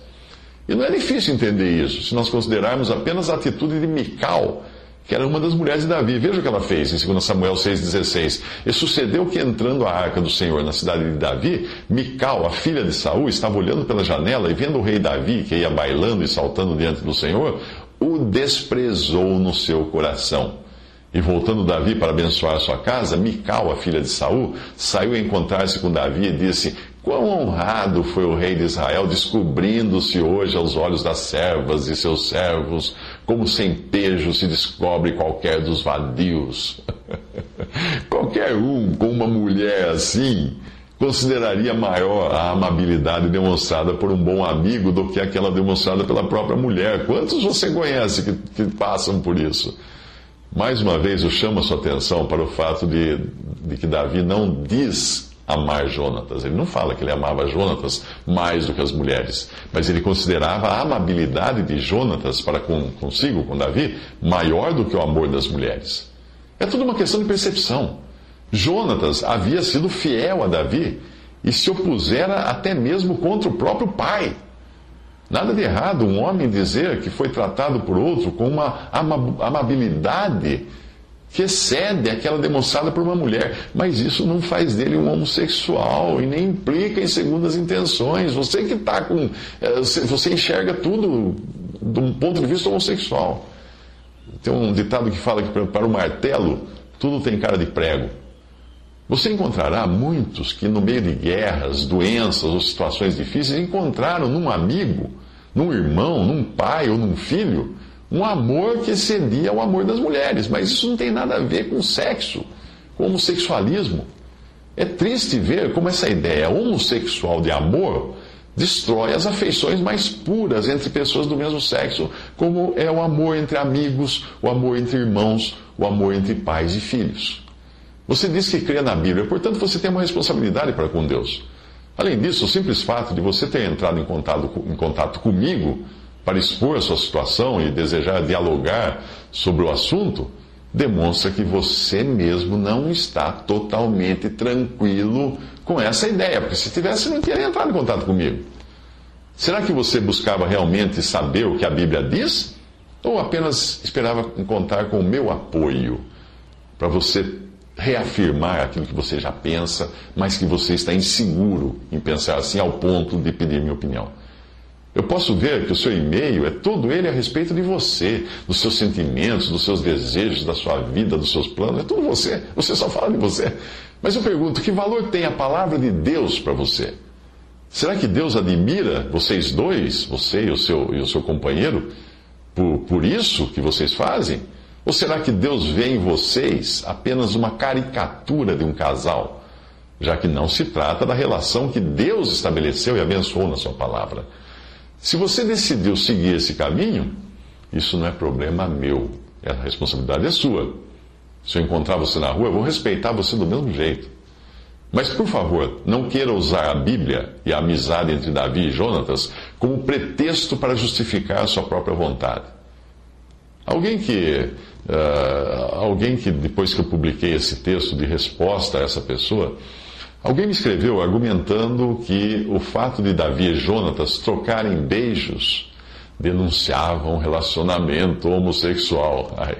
E 0.67 0.75
não 0.75 0.83
é 0.83 0.91
difícil 0.91 1.33
entender 1.33 1.83
isso, 1.83 2.03
se 2.03 2.13
nós 2.13 2.29
considerarmos 2.29 2.91
apenas 2.91 3.29
a 3.29 3.35
atitude 3.35 3.79
de 3.79 3.87
Mical, 3.87 4.65
que 5.07 5.15
era 5.15 5.25
uma 5.25 5.39
das 5.39 5.53
mulheres 5.53 5.83
de 5.83 5.87
Davi. 5.87 6.19
Veja 6.19 6.39
o 6.39 6.41
que 6.41 6.47
ela 6.49 6.59
fez 6.59 6.91
em 6.91 7.07
2 7.07 7.23
Samuel 7.23 7.53
6,16. 7.53 8.41
E 8.65 8.73
sucedeu 8.73 9.25
que 9.25 9.39
entrando 9.39 9.85
a 9.85 9.91
arca 9.91 10.19
do 10.19 10.29
Senhor 10.29 10.61
na 10.65 10.73
cidade 10.73 11.09
de 11.09 11.17
Davi, 11.17 11.69
Mical, 11.89 12.45
a 12.45 12.49
filha 12.49 12.83
de 12.83 12.91
Saul, 12.91 13.29
estava 13.29 13.57
olhando 13.57 13.85
pela 13.85 14.03
janela 14.03 14.51
e 14.51 14.53
vendo 14.53 14.77
o 14.79 14.81
rei 14.81 14.99
Davi, 14.99 15.45
que 15.47 15.55
ia 15.55 15.69
bailando 15.69 16.25
e 16.25 16.27
saltando 16.27 16.75
diante 16.75 16.99
do 17.01 17.13
Senhor, 17.13 17.61
o 18.01 18.17
desprezou 18.25 19.39
no 19.39 19.53
seu 19.53 19.85
coração. 19.85 20.66
E 21.17 21.21
voltando 21.21 21.63
Davi 21.63 21.95
para 21.95 22.11
abençoar 22.11 22.59
sua 22.59 22.77
casa, 22.77 23.17
Mical, 23.17 23.71
a 23.71 23.75
filha 23.75 23.99
de 23.99 24.07
Saul, 24.07 24.53
saiu 24.75 25.13
a 25.13 25.17
encontrar-se 25.17 25.79
com 25.79 25.91
Davi 25.91 26.27
e 26.27 26.31
disse: 26.31 26.77
Quão 27.01 27.27
honrado 27.27 28.03
foi 28.03 28.23
o 28.23 28.35
rei 28.35 28.53
de 28.53 28.65
Israel, 28.65 29.07
descobrindo-se 29.07 30.21
hoje 30.21 30.55
aos 30.55 30.75
olhos 30.75 31.01
das 31.01 31.17
servas 31.17 31.87
e 31.87 31.95
seus 31.95 32.29
servos, 32.29 32.95
como 33.25 33.47
sem 33.47 33.73
pejo 33.73 34.31
se 34.31 34.45
descobre 34.45 35.13
qualquer 35.13 35.59
dos 35.61 35.81
vadios. 35.81 36.81
qualquer 38.11 38.53
um 38.53 38.93
com 38.93 39.09
uma 39.09 39.25
mulher 39.25 39.89
assim 39.89 40.55
consideraria 40.99 41.73
maior 41.73 42.31
a 42.31 42.51
amabilidade 42.51 43.29
demonstrada 43.29 43.95
por 43.95 44.11
um 44.11 44.17
bom 44.17 44.45
amigo 44.45 44.91
do 44.91 45.07
que 45.09 45.19
aquela 45.19 45.49
demonstrada 45.49 46.03
pela 46.03 46.27
própria 46.27 46.55
mulher. 46.55 47.07
Quantos 47.07 47.43
você 47.43 47.71
conhece 47.71 48.21
que, 48.21 48.33
que 48.55 48.75
passam 48.75 49.19
por 49.19 49.39
isso? 49.39 49.75
Mais 50.55 50.81
uma 50.81 50.97
vez, 50.97 51.23
eu 51.23 51.29
chamo 51.29 51.59
a 51.59 51.63
sua 51.63 51.77
atenção 51.77 52.25
para 52.25 52.41
o 52.41 52.47
fato 52.47 52.87
de, 52.87 53.17
de 53.61 53.77
que 53.77 53.85
Davi 53.85 54.21
não 54.21 54.63
diz 54.63 55.27
amar 55.47 55.87
Jonatas. 55.87 56.43
Ele 56.43 56.55
não 56.55 56.65
fala 56.65 56.93
que 56.93 57.03
ele 57.03 57.11
amava 57.11 57.47
Jonatas 57.47 58.03
mais 58.25 58.65
do 58.65 58.73
que 58.73 58.81
as 58.81 58.91
mulheres, 58.91 59.49
mas 59.71 59.89
ele 59.89 60.01
considerava 60.01 60.67
a 60.67 60.81
amabilidade 60.81 61.63
de 61.63 61.79
Jonatas 61.79 62.41
para 62.41 62.59
com, 62.59 62.91
consigo, 62.99 63.43
com 63.45 63.57
Davi, 63.57 63.97
maior 64.21 64.73
do 64.73 64.85
que 64.85 64.95
o 64.95 65.01
amor 65.01 65.29
das 65.29 65.47
mulheres. 65.47 66.11
É 66.59 66.65
tudo 66.65 66.83
uma 66.83 66.95
questão 66.95 67.19
de 67.19 67.25
percepção. 67.25 67.99
Jonatas 68.51 69.23
havia 69.23 69.61
sido 69.61 69.89
fiel 69.89 70.43
a 70.43 70.47
Davi 70.47 70.99
e 71.43 71.51
se 71.51 71.69
opusera 71.69 72.41
até 72.41 72.73
mesmo 72.73 73.17
contra 73.17 73.49
o 73.49 73.53
próprio 73.53 73.89
pai. 73.89 74.35
Nada 75.29 75.53
de 75.53 75.61
errado 75.61 76.05
um 76.05 76.21
homem 76.21 76.49
dizer 76.49 77.01
que 77.01 77.09
foi 77.09 77.29
tratado 77.29 77.81
por 77.81 77.97
outro 77.97 78.31
com 78.31 78.47
uma 78.47 78.89
amabilidade 78.91 80.65
que 81.31 81.43
excede 81.43 82.09
aquela 82.09 82.37
demonstrada 82.37 82.91
por 82.91 83.03
uma 83.03 83.15
mulher. 83.15 83.55
Mas 83.75 83.99
isso 83.99 84.25
não 84.25 84.41
faz 84.41 84.75
dele 84.75 84.95
um 84.95 85.11
homossexual 85.11 86.21
e 86.21 86.25
nem 86.25 86.45
implica 86.45 87.01
em 87.01 87.07
segundas 87.07 87.55
intenções. 87.55 88.33
Você 88.33 88.63
que 88.63 88.73
está 88.73 89.01
com. 89.01 89.29
Eh, 89.61 89.81
você 89.81 90.33
enxerga 90.33 90.73
tudo 90.73 91.35
de 91.81 91.99
um 91.99 92.13
ponto 92.13 92.39
de 92.39 92.47
vista 92.47 92.69
homossexual. 92.69 93.45
Tem 94.41 94.53
um 94.53 94.71
ditado 94.71 95.11
que 95.11 95.17
fala 95.17 95.43
que 95.43 95.49
para 95.49 95.85
o 95.85 95.89
martelo 95.89 96.61
tudo 96.99 97.19
tem 97.19 97.37
cara 97.37 97.57
de 97.57 97.65
prego. 97.65 98.09
Você 99.09 99.31
encontrará 99.31 99.87
muitos 99.87 100.51
que, 100.51 100.67
no 100.67 100.81
meio 100.81 101.01
de 101.01 101.13
guerras, 101.13 101.85
doenças 101.85 102.43
ou 102.43 102.59
situações 102.59 103.15
difíceis, 103.15 103.59
encontraram 103.59 104.27
num 104.27 104.49
amigo, 104.49 105.11
num 105.55 105.71
irmão, 105.71 106.25
num 106.25 106.43
pai 106.43 106.89
ou 106.89 106.97
num 106.97 107.15
filho 107.15 107.75
um 108.11 108.23
amor 108.23 108.79
que 108.79 108.91
excedia 108.91 109.49
ao 109.49 109.61
amor 109.61 109.83
das 109.83 109.99
mulheres. 109.99 110.47
Mas 110.47 110.69
isso 110.69 110.89
não 110.89 110.97
tem 110.97 111.11
nada 111.11 111.35
a 111.35 111.39
ver 111.39 111.69
com 111.69 111.81
sexo, 111.81 112.43
com 112.95 113.05
homossexualismo. 113.05 114.05
É 114.75 114.85
triste 114.85 115.39
ver 115.39 115.73
como 115.73 115.89
essa 115.89 116.09
ideia 116.09 116.49
homossexual 116.49 117.41
de 117.41 117.51
amor 117.51 118.15
destrói 118.55 119.13
as 119.13 119.27
afeições 119.27 119.79
mais 119.79 120.09
puras 120.09 120.67
entre 120.67 120.89
pessoas 120.89 121.27
do 121.27 121.35
mesmo 121.35 121.61
sexo, 121.61 122.09
como 122.35 122.73
é 122.75 122.89
o 122.89 123.01
amor 123.01 123.35
entre 123.35 123.57
amigos, 123.57 124.25
o 124.41 124.49
amor 124.49 124.77
entre 124.77 124.97
irmãos, 124.97 125.55
o 125.77 125.85
amor 125.85 126.13
entre 126.15 126.33
pais 126.33 126.75
e 126.75 126.79
filhos. 126.79 127.46
Você 128.07 128.29
diz 128.29 128.47
que 128.49 128.61
crê 128.61 128.81
na 128.81 128.95
Bíblia, 128.95 129.25
portanto 129.25 129.59
você 129.59 129.77
tem 129.77 129.91
uma 129.91 130.01
responsabilidade 130.01 130.71
para 130.73 130.87
com 130.87 131.05
Deus. 131.05 131.43
Além 131.97 132.17
disso, 132.17 132.45
o 132.45 132.47
simples 132.47 132.81
fato 132.83 133.13
de 133.13 133.19
você 133.19 133.47
ter 133.47 133.69
entrado 133.69 133.99
em 133.99 134.05
contato, 134.05 134.63
em 134.67 134.75
contato 134.75 135.19
comigo 135.19 135.79
para 136.23 136.37
expor 136.37 136.77
a 136.77 136.81
sua 136.81 136.97
situação 136.97 137.59
e 137.59 137.71
desejar 137.71 138.21
dialogar 138.21 139.03
sobre 139.31 139.65
o 139.65 139.69
assunto, 139.69 140.29
demonstra 140.73 141.31
que 141.31 141.43
você 141.43 142.03
mesmo 142.03 142.57
não 142.57 142.89
está 142.89 143.31
totalmente 143.31 144.29
tranquilo 144.29 145.37
com 145.65 145.81
essa 145.81 146.07
ideia, 146.07 146.39
porque 146.39 146.55
se 146.55 146.69
tivesse, 146.69 147.09
não 147.09 147.19
teria 147.19 147.47
entrado 147.47 147.71
em 147.71 147.73
contato 147.73 148.05
comigo. 148.05 148.43
Será 149.35 149.61
que 149.61 149.71
você 149.71 149.99
buscava 149.99 150.47
realmente 150.47 151.01
saber 151.01 151.45
o 151.45 151.57
que 151.57 151.65
a 151.65 151.69
Bíblia 151.69 152.03
diz? 152.03 152.55
Ou 153.03 153.19
apenas 153.19 153.81
esperava 153.83 154.23
contar 154.23 154.85
com 154.85 154.99
o 154.99 155.03
meu 155.03 155.31
apoio 155.31 156.01
para 156.77 156.87
você 156.87 157.46
reafirmar 157.77 158.61
aquilo 158.61 158.85
que 158.85 158.93
você 158.93 159.19
já 159.19 159.31
pensa, 159.31 159.91
mas 160.15 160.37
que 160.37 160.45
você 160.45 160.73
está 160.73 160.93
inseguro 160.93 161.79
em 161.91 161.99
pensar 161.99 162.37
assim 162.37 162.59
ao 162.59 162.73
ponto 162.73 163.17
de 163.17 163.31
pedir 163.31 163.61
minha 163.61 163.73
opinião? 163.73 164.11
Eu 164.95 165.03
posso 165.03 165.35
ver 165.35 165.67
que 165.67 165.71
o 165.71 165.75
seu 165.75 165.95
e-mail 165.95 166.47
é 166.47 166.49
todo 166.49 166.91
ele 166.91 167.07
a 167.07 167.11
respeito 167.11 167.53
de 167.53 167.61
você, 167.61 168.25
dos 168.47 168.59
seus 168.59 168.79
sentimentos, 168.79 169.47
dos 169.47 169.63
seus 169.63 169.79
desejos, 169.79 170.43
da 170.43 170.55
sua 170.55 170.81
vida, 170.81 171.15
dos 171.15 171.31
seus 171.31 171.47
planos. 171.47 171.81
É 171.81 171.83
tudo 171.83 172.01
você. 172.01 172.41
Você 172.55 172.75
só 172.75 172.89
fala 172.89 173.11
de 173.11 173.17
você. 173.17 173.53
Mas 174.01 174.15
eu 174.15 174.23
pergunto: 174.23 174.59
que 174.59 174.71
valor 174.71 175.09
tem 175.09 175.23
a 175.23 175.29
palavra 175.29 175.77
de 175.77 175.91
Deus 175.91 176.39
para 176.39 176.51
você? 176.53 176.95
Será 177.69 177.95
que 177.95 178.07
Deus 178.07 178.35
admira 178.35 179.07
vocês 179.11 179.51
dois, 179.51 180.05
você 180.05 180.45
e 180.45 180.49
o 180.49 180.57
seu, 180.57 180.91
e 180.95 180.99
o 180.99 181.05
seu 181.05 181.21
companheiro, 181.21 181.91
por, 182.55 182.79
por 182.79 183.05
isso 183.05 183.47
que 183.47 183.61
vocês 183.61 183.93
fazem? 183.93 184.41
Ou 184.87 184.93
será 184.93 185.19
que 185.19 185.33
Deus 185.33 185.65
vê 185.65 185.89
em 185.89 185.97
vocês 185.97 186.81
apenas 186.87 187.35
uma 187.35 187.51
caricatura 187.51 188.55
de 188.55 188.63
um 188.63 188.71
casal, 188.71 189.43
já 189.99 190.15
que 190.15 190.29
não 190.29 190.47
se 190.47 190.63
trata 190.63 191.05
da 191.05 191.13
relação 191.13 191.69
que 191.69 191.79
Deus 191.81 192.31
estabeleceu 192.31 192.95
e 192.95 193.01
abençoou 193.01 193.49
na 193.49 193.57
Sua 193.57 193.73
palavra? 193.73 194.25
Se 194.97 195.17
você 195.17 195.43
decidiu 195.43 195.97
seguir 195.97 196.35
esse 196.35 196.53
caminho, 196.53 197.13
isso 197.71 197.97
não 197.97 198.07
é 198.07 198.11
problema 198.11 198.65
meu. 198.65 199.11
A 199.45 199.61
responsabilidade 199.61 200.25
é 200.25 200.31
sua. 200.31 200.73
Se 201.45 201.57
eu 201.57 201.63
encontrar 201.63 201.97
você 201.97 202.17
na 202.17 202.31
rua, 202.31 202.47
eu 202.47 202.53
vou 202.53 202.63
respeitar 202.63 203.11
você 203.11 203.35
do 203.35 203.45
mesmo 203.45 203.73
jeito. 203.73 204.09
Mas, 204.89 205.09
por 205.09 205.27
favor, 205.27 205.81
não 205.85 206.07
queira 206.07 206.31
usar 206.31 206.71
a 206.71 206.75
Bíblia 206.75 207.35
e 207.45 207.51
a 207.51 207.57
amizade 207.57 208.13
entre 208.13 208.31
Davi 208.31 208.67
e 208.67 208.71
Jonatas 208.71 209.33
como 209.59 209.83
pretexto 209.83 210.55
para 210.55 210.75
justificar 210.75 211.43
a 211.43 211.47
sua 211.47 211.63
própria 211.63 211.93
vontade. 211.93 212.56
Alguém 213.67 213.99
que, 213.99 214.49
uh, 214.89 215.75
alguém 215.75 216.17
que, 216.17 216.31
depois 216.31 216.73
que 216.73 216.81
eu 216.81 216.85
publiquei 216.85 217.35
esse 217.35 217.57
texto 217.57 217.95
de 217.95 218.05
resposta 218.05 218.79
a 218.79 218.81
essa 218.81 219.01
pessoa, 219.01 219.57
Alguém 220.23 220.47
me 220.47 220.51
escreveu 220.51 221.01
argumentando 221.01 222.01
que 222.05 222.45
o 222.49 222.59
fato 222.59 223.01
de 223.01 223.13
Davi 223.13 223.51
e 223.51 223.55
Jonatas 223.55 224.17
trocarem 224.17 224.85
beijos 224.85 225.71
denunciava 226.19 227.07
um 227.07 227.17
relacionamento 227.17 228.27
homossexual. 228.27 229.33
Ai. 229.37 229.57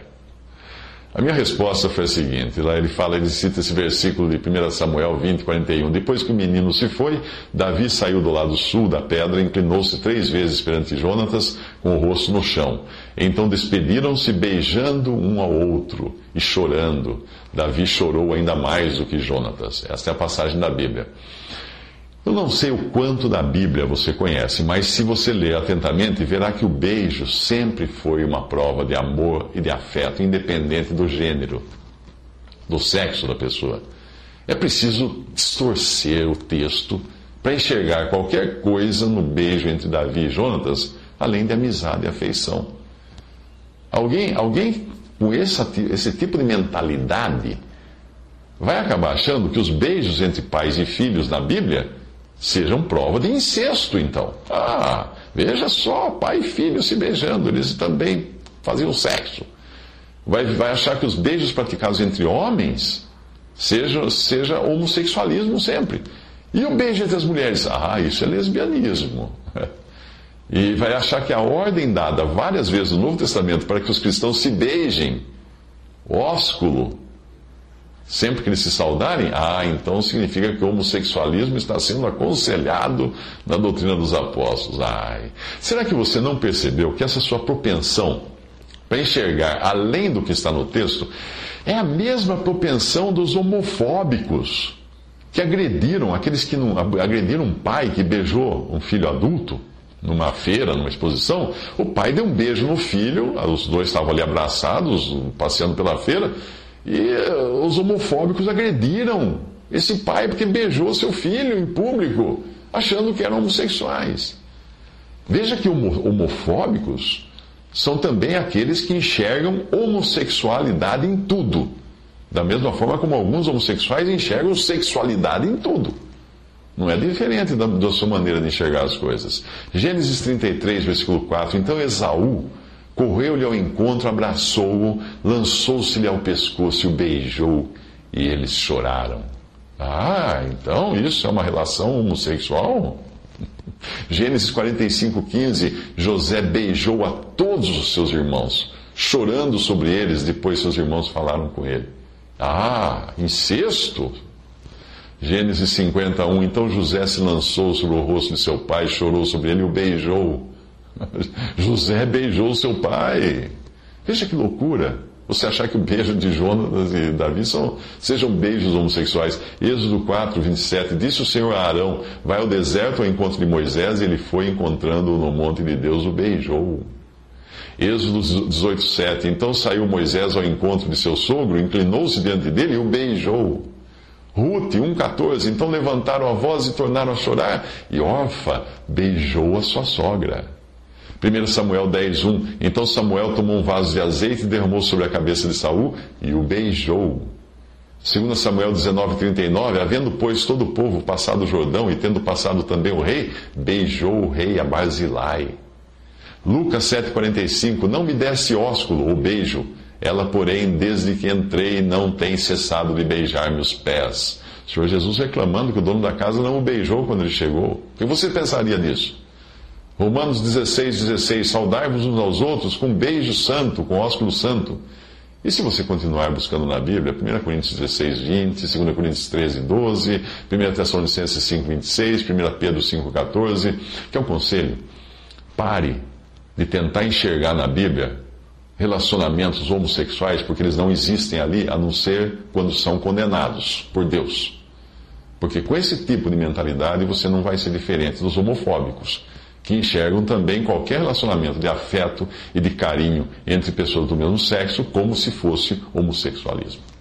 A 1.18 1.22
minha 1.22 1.34
resposta 1.34 1.90
foi 1.90 2.04
a 2.04 2.08
seguinte: 2.08 2.62
lá 2.62 2.78
ele 2.78 2.88
fala, 2.88 3.16
ele 3.16 3.28
cita 3.28 3.60
esse 3.60 3.74
versículo 3.74 4.30
de 4.30 4.38
1 4.38 4.70
Samuel 4.70 5.18
20, 5.18 5.44
41. 5.44 5.90
Depois 5.90 6.22
que 6.22 6.32
o 6.32 6.36
menino 6.36 6.72
se 6.72 6.88
foi, 6.88 7.20
Davi 7.52 7.90
saiu 7.90 8.22
do 8.22 8.30
lado 8.30 8.56
sul 8.56 8.88
da 8.88 9.02
pedra, 9.02 9.42
inclinou-se 9.42 10.00
três 10.00 10.30
vezes 10.30 10.62
perante 10.62 10.96
Jonatas, 10.96 11.58
com 11.82 11.98
o 11.98 12.00
rosto 12.00 12.32
no 12.32 12.44
chão. 12.44 12.82
Então 13.18 13.50
despediram-se, 13.50 14.32
beijando 14.32 15.12
um 15.12 15.42
ao 15.42 15.52
outro 15.52 16.16
e 16.36 16.40
chorando. 16.40 17.26
Davi 17.52 17.88
chorou 17.88 18.32
ainda 18.32 18.56
mais 18.56 19.00
do 19.00 19.06
que 19.08 19.18
Jonatas. 19.18 19.88
Esta 19.90 20.12
é 20.12 20.14
a 20.14 20.16
passagem 20.16 20.60
da 20.60 20.70
Bíblia. 20.70 21.08
Eu 22.28 22.34
não 22.34 22.50
sei 22.50 22.72
o 22.72 22.90
quanto 22.90 23.30
da 23.30 23.42
Bíblia 23.42 23.86
você 23.86 24.12
conhece, 24.12 24.62
mas 24.62 24.88
se 24.88 25.02
você 25.02 25.32
ler 25.32 25.56
atentamente, 25.56 26.26
verá 26.26 26.52
que 26.52 26.66
o 26.66 26.70
beijo 26.70 27.26
sempre 27.26 27.88
foi 27.88 28.26
uma 28.26 28.50
prova 28.50 28.84
de 28.84 28.94
amor 28.94 29.50
e 29.56 29.62
de 29.62 29.70
afeto, 29.70 30.22
independente 30.22 30.94
do 30.94 31.08
gênero, 31.08 31.64
do 32.68 32.78
sexo 32.80 33.28
da 33.28 33.34
pessoa. 33.34 33.82
É 34.46 34.54
preciso 34.54 35.24
distorcer 35.34 36.30
o 36.30 36.36
texto 36.36 37.00
para 37.42 37.54
enxergar 37.54 38.10
qualquer 38.10 38.60
coisa 38.60 39.06
no 39.06 39.22
beijo 39.22 39.70
entre 39.70 39.88
Davi 39.88 40.26
e 40.26 40.30
Jonatas, 40.30 40.96
além 41.18 41.46
de 41.46 41.54
amizade 41.54 42.04
e 42.04 42.10
afeição. 42.10 42.74
Alguém, 43.90 44.36
alguém 44.36 44.90
com 45.18 45.34
esse, 45.34 45.62
esse 45.90 46.12
tipo 46.12 46.38
de 46.38 46.44
mentalidade 46.44 47.58
vai 48.60 48.80
acabar 48.80 49.14
achando 49.14 49.48
que 49.48 49.60
os 49.60 49.70
beijos 49.70 50.20
entre 50.20 50.42
pais 50.42 50.78
e 50.78 50.86
filhos 50.86 51.30
na 51.30 51.40
Bíblia 51.40 51.96
sejam 52.40 52.84
prova 52.84 53.20
de 53.20 53.30
incesto, 53.30 53.98
então. 53.98 54.34
Ah, 54.50 55.08
veja 55.34 55.68
só, 55.70 56.12
pai 56.12 56.40
e 56.40 56.44
filho 56.44 56.82
se 56.84 56.96
beijando, 56.96 57.50
eles 57.50 57.74
também 57.74 58.32
faziam 58.62 58.94
sexo. 58.94 59.46
Vai, 60.26 60.46
vai 60.46 60.72
achar 60.72 61.00
que 61.00 61.06
os 61.06 61.16
beijos 61.16 61.52
praticados 61.52 62.00
entre 62.00 62.26
homens 62.26 63.08
seja, 63.56 64.10
seja 64.10 64.60
homossexualismo 64.60 65.60
sempre. 65.60 66.04
E 66.54 66.64
o 66.66 66.76
beijo 66.76 67.04
entre 67.04 67.16
as 67.16 67.24
mulheres? 67.24 67.68
Ah, 67.68 68.00
isso 68.00 68.24
é 68.24 68.28
lesbianismo. 68.28 69.32
E 70.50 70.76
vai 70.76 70.94
achar 70.94 71.26
que 71.26 71.34
a 71.34 71.42
ordem 71.42 71.92
dada 71.92 72.24
várias 72.24 72.70
vezes 72.70 72.94
no 72.94 73.02
Novo 73.02 73.18
Testamento 73.18 73.66
para 73.66 73.82
que 73.82 73.92
os 73.92 74.00
cristãos 74.00 74.40
se 74.40 74.50
beijem, 74.50 75.22
ósculo, 76.10 76.98
sempre 78.08 78.42
que 78.42 78.50
eles 78.50 78.60
se 78.60 78.72
saudarem, 78.72 79.32
ah, 79.34 79.66
então 79.66 80.02
significa 80.02 80.56
que 80.56 80.64
o 80.64 80.70
homossexualismo 80.70 81.58
está 81.58 81.78
sendo 81.78 82.08
aconselhado 82.08 83.14
na 83.46 83.58
doutrina 83.58 83.96
dos 83.96 84.14
apóstolos. 84.14 84.80
Ai, 84.80 85.32
será 85.60 85.84
que 85.84 85.94
você 85.94 86.22
não 86.22 86.38
percebeu 86.38 86.94
que 86.94 87.04
essa 87.04 87.20
sua 87.20 87.40
propensão 87.40 88.24
para 88.88 89.00
enxergar 89.00 89.60
além 89.62 90.12
do 90.12 90.22
que 90.22 90.32
está 90.32 90.52
no 90.52 90.66
texto 90.66 91.08
é 91.66 91.74
a 91.74 91.84
mesma 91.84 92.38
propensão 92.38 93.12
dos 93.12 93.36
homofóbicos 93.36 94.78
que 95.34 95.42
agrediram, 95.42 96.16
aqueles 96.16 96.46
que 96.46 96.56
não, 96.56 96.78
agrediram 96.80 97.44
um 97.44 97.54
pai 97.54 97.90
que 97.90 98.02
beijou 98.02 98.70
um 98.72 98.80
filho 98.80 99.10
adulto 99.10 99.60
numa 100.02 100.32
feira, 100.32 100.74
numa 100.74 100.88
exposição, 100.88 101.54
o 101.78 101.86
pai 101.86 102.14
deu 102.14 102.24
um 102.24 102.32
beijo 102.32 102.66
no 102.66 102.78
filho, 102.78 103.34
os 103.52 103.68
dois 103.68 103.90
estavam 103.90 104.12
ali 104.12 104.22
abraçados, 104.22 105.18
passeando 105.38 105.76
pela 105.76 105.98
feira, 105.98 106.32
e 106.86 106.98
eh, 107.10 107.34
os 107.64 107.78
homofóbicos 107.78 108.48
agrediram 108.48 109.40
esse 109.72 110.00
pai 110.00 110.28
porque 110.28 110.46
beijou 110.46 110.94
seu 110.94 111.12
filho 111.12 111.58
em 111.58 111.66
público, 111.66 112.44
achando 112.72 113.14
que 113.14 113.24
eram 113.24 113.40
homossexuais. 113.40 114.38
Veja 115.28 115.58
que 115.58 115.68
homofóbicos 115.68 117.28
são 117.74 117.98
também 117.98 118.36
aqueles 118.36 118.82
que 118.82 118.94
enxergam 118.94 119.64
homossexualidade 119.72 121.06
em 121.06 121.18
tudo. 121.18 121.70
Da 122.32 122.44
mesma 122.44 122.74
forma 122.74 122.98
como 122.98 123.16
alguns 123.16 123.48
homossexuais 123.48 124.08
enxergam 124.08 124.56
sexualidade 124.56 125.48
em 125.48 125.58
tudo. 125.58 125.94
Não 126.78 126.90
é 126.90 126.96
diferente 126.96 127.56
da, 127.56 127.66
da 127.66 127.92
sua 127.92 128.08
maneira 128.08 128.40
de 128.40 128.48
enxergar 128.48 128.84
as 128.84 128.96
coisas. 128.96 129.44
Gênesis 129.74 130.22
33, 130.22 130.86
versículo 130.86 131.22
4. 131.22 131.58
Então 131.58 131.82
Esaú 131.82 132.46
correu-lhe 132.98 133.46
ao 133.46 133.54
encontro, 133.54 134.10
abraçou-o, 134.10 135.00
lançou-se-lhe 135.24 136.08
ao 136.08 136.18
pescoço 136.18 136.88
e 136.88 136.90
o 136.90 136.96
beijou, 136.96 137.72
e 138.12 138.28
eles 138.28 138.52
choraram. 138.52 139.22
Ah, 139.80 140.44
então 140.50 141.00
isso 141.00 141.28
é 141.28 141.30
uma 141.30 141.44
relação 141.44 142.00
homossexual? 142.00 142.98
Gênesis 144.10 144.50
45, 144.50 145.22
15. 145.22 145.84
José 145.96 146.42
beijou 146.42 147.06
a 147.06 147.12
todos 147.12 147.70
os 147.70 147.94
seus 147.94 148.10
irmãos, 148.10 148.74
chorando 148.96 149.60
sobre 149.60 149.92
eles, 149.92 150.24
depois 150.24 150.60
seus 150.60 150.76
irmãos 150.76 151.08
falaram 151.08 151.50
com 151.50 151.68
ele. 151.68 151.88
Ah, 152.40 153.14
incesto? 153.16 154.12
Gênesis 155.22 155.70
51. 155.70 156.42
Então 156.42 156.68
José 156.68 157.06
se 157.06 157.22
lançou 157.22 157.76
sobre 157.76 157.96
o 157.96 158.02
rosto 158.02 158.34
de 158.34 158.40
seu 158.40 158.58
pai, 158.58 158.88
chorou 158.88 159.24
sobre 159.24 159.52
ele 159.52 159.62
e 159.62 159.64
o 159.64 159.70
beijou. 159.70 160.47
José 161.58 162.06
beijou 162.06 162.54
seu 162.56 162.76
pai. 162.76 163.52
Veja 164.06 164.26
que 164.26 164.36
loucura. 164.36 165.08
Você 165.28 165.46
achar 165.46 165.68
que 165.68 165.76
o 165.76 165.82
beijo 165.82 166.16
de 166.16 166.32
Jonas 166.32 166.94
e 166.94 167.12
Davi 167.12 167.46
são, 167.46 167.78
sejam 168.00 168.32
beijos 168.32 168.74
homossexuais. 168.74 169.40
Êxodo 169.60 170.00
4, 170.06 170.42
27. 170.42 170.96
Disse 170.96 171.22
o 171.22 171.26
Senhor 171.26 171.54
a 171.54 171.68
Arão: 171.68 172.02
Vai 172.24 172.40
ao 172.40 172.48
deserto 172.48 173.02
ao 173.02 173.08
encontro 173.08 173.38
de 173.38 173.46
Moisés, 173.46 174.00
e 174.00 174.06
ele 174.06 174.18
foi 174.18 174.48
encontrando 174.48 175.12
no 175.18 175.30
monte 175.30 175.62
de 175.64 175.76
Deus, 175.76 176.06
o 176.06 176.12
beijou. 176.12 176.82
Êxodo 177.78 178.22
18, 178.48 178.82
7. 178.82 179.28
Então 179.28 179.54
saiu 179.54 179.86
Moisés 179.86 180.38
ao 180.38 180.46
encontro 180.46 180.90
de 180.90 180.96
seu 180.96 181.18
sogro, 181.18 181.60
inclinou-se 181.60 182.22
diante 182.22 182.50
dele 182.50 182.76
e 182.76 182.78
o 182.78 182.86
beijou. 182.86 183.68
Ruth 184.34 184.76
1,14. 184.76 185.50
Então 185.50 185.70
levantaram 185.70 186.30
a 186.30 186.34
voz 186.34 186.68
e 186.68 186.74
tornaram 186.74 187.12
a 187.12 187.16
chorar, 187.16 187.66
e 187.92 188.00
Orfa 188.00 188.64
beijou 188.88 189.58
a 189.58 189.62
sua 189.62 189.84
sogra. 189.84 190.57
1 191.24 191.48
Samuel 191.48 191.88
10, 191.88 192.24
1. 192.24 192.48
Então 192.62 192.86
Samuel 192.86 193.34
tomou 193.34 193.58
um 193.58 193.64
vaso 193.64 193.94
de 193.94 194.02
azeite 194.02 194.44
e 194.44 194.46
derramou 194.46 194.82
sobre 194.82 195.06
a 195.06 195.10
cabeça 195.10 195.48
de 195.48 195.54
Saul 195.54 195.96
e 196.22 196.34
o 196.34 196.44
beijou. 196.44 197.28
2 198.04 198.38
Samuel 198.38 198.72
19, 198.72 199.16
39. 199.16 199.80
Havendo, 199.80 200.12
pois, 200.12 200.46
todo 200.46 200.64
o 200.64 200.72
povo 200.72 201.02
passado 201.02 201.44
o 201.44 201.48
Jordão 201.48 201.90
e 201.92 201.96
tendo 201.96 202.20
passado 202.20 202.64
também 202.64 202.94
o 202.94 203.02
rei, 203.02 203.32
beijou 203.56 204.26
o 204.26 204.30
rei 204.30 204.60
a 204.60 204.64
Barzilai. 204.64 205.50
Lucas 206.46 206.86
7, 206.86 207.12
45. 207.12 207.88
Não 207.88 208.04
me 208.04 208.14
desse 208.14 208.56
ósculo, 208.56 209.12
o 209.12 209.16
beijo 209.16 209.66
ela, 210.00 210.26
porém, 210.26 210.78
desde 210.78 211.16
que 211.16 211.28
entrei, 211.28 211.82
não 211.82 212.12
tem 212.12 212.38
cessado 212.38 212.94
de 212.94 213.04
beijar 213.04 213.52
meus 213.52 213.74
pés. 213.74 214.42
O 214.68 214.72
Senhor 214.72 214.88
Jesus 214.88 215.18
reclamando 215.18 215.74
que 215.74 215.80
o 215.80 215.82
dono 215.82 216.02
da 216.02 216.12
casa 216.12 216.42
não 216.42 216.60
o 216.60 216.62
beijou 216.62 217.06
quando 217.06 217.22
ele 217.22 217.32
chegou. 217.32 217.72
O 217.72 217.98
que 217.98 218.06
você 218.06 218.30
pensaria 218.30 218.78
nisso? 218.78 219.18
Romanos 219.98 220.42
16, 220.42 221.06
16. 221.06 221.50
Saudai-vos 221.50 222.06
uns 222.06 222.20
aos 222.20 222.42
outros 222.42 222.76
com 222.76 222.94
beijo 222.94 223.34
santo, 223.34 223.84
com 223.84 223.98
ósculo 224.00 224.32
santo. 224.32 224.80
E 225.44 225.52
se 225.52 225.62
você 225.62 225.84
continuar 225.84 226.32
buscando 226.32 226.66
na 226.66 226.80
Bíblia, 226.80 227.14
1 227.14 227.44
Coríntios 227.44 227.74
16, 227.74 228.20
20, 228.20 228.62
2 228.62 228.96
Coríntios 228.96 229.30
13, 229.30 229.62
12, 229.62 230.22
1 230.52 230.74
Tessalonicenses 230.74 231.44
5, 231.44 231.68
26, 231.70 232.30
1 232.30 232.60
Pedro 232.60 232.82
5, 232.82 233.12
14, 233.12 233.80
que 234.12 234.18
é 234.18 234.22
um 234.22 234.26
conselho. 234.26 234.78
Pare 235.56 236.02
de 236.56 236.66
tentar 236.66 237.04
enxergar 237.04 237.54
na 237.54 237.68
Bíblia 237.68 238.20
relacionamentos 238.78 239.72
homossexuais, 239.72 240.42
porque 240.44 240.62
eles 240.62 240.78
não 240.78 240.92
existem 240.92 241.40
ali, 241.40 241.68
a 241.68 241.78
não 241.78 241.92
ser 241.92 242.38
quando 242.54 242.72
são 242.72 243.00
condenados 243.00 243.90
por 243.92 244.06
Deus. 244.06 244.62
Porque 245.40 245.62
com 245.62 245.76
esse 245.76 246.06
tipo 246.06 246.30
de 246.30 246.36
mentalidade 246.36 247.06
você 247.06 247.28
não 247.28 247.42
vai 247.42 247.58
ser 247.58 247.72
diferente 247.72 248.22
dos 248.22 248.38
homofóbicos, 248.38 249.26
que 249.68 249.76
enxergam 249.76 250.24
também 250.24 250.64
qualquer 250.64 251.00
relacionamento 251.00 251.60
de 251.60 251.68
afeto 251.68 252.26
e 252.56 252.62
de 252.62 252.70
carinho 252.70 253.28
entre 253.46 253.70
pessoas 253.74 254.08
do 254.08 254.16
mesmo 254.16 254.40
sexo 254.40 254.82
como 254.86 255.14
se 255.14 255.30
fosse 255.30 255.84
homossexualismo. 255.94 256.97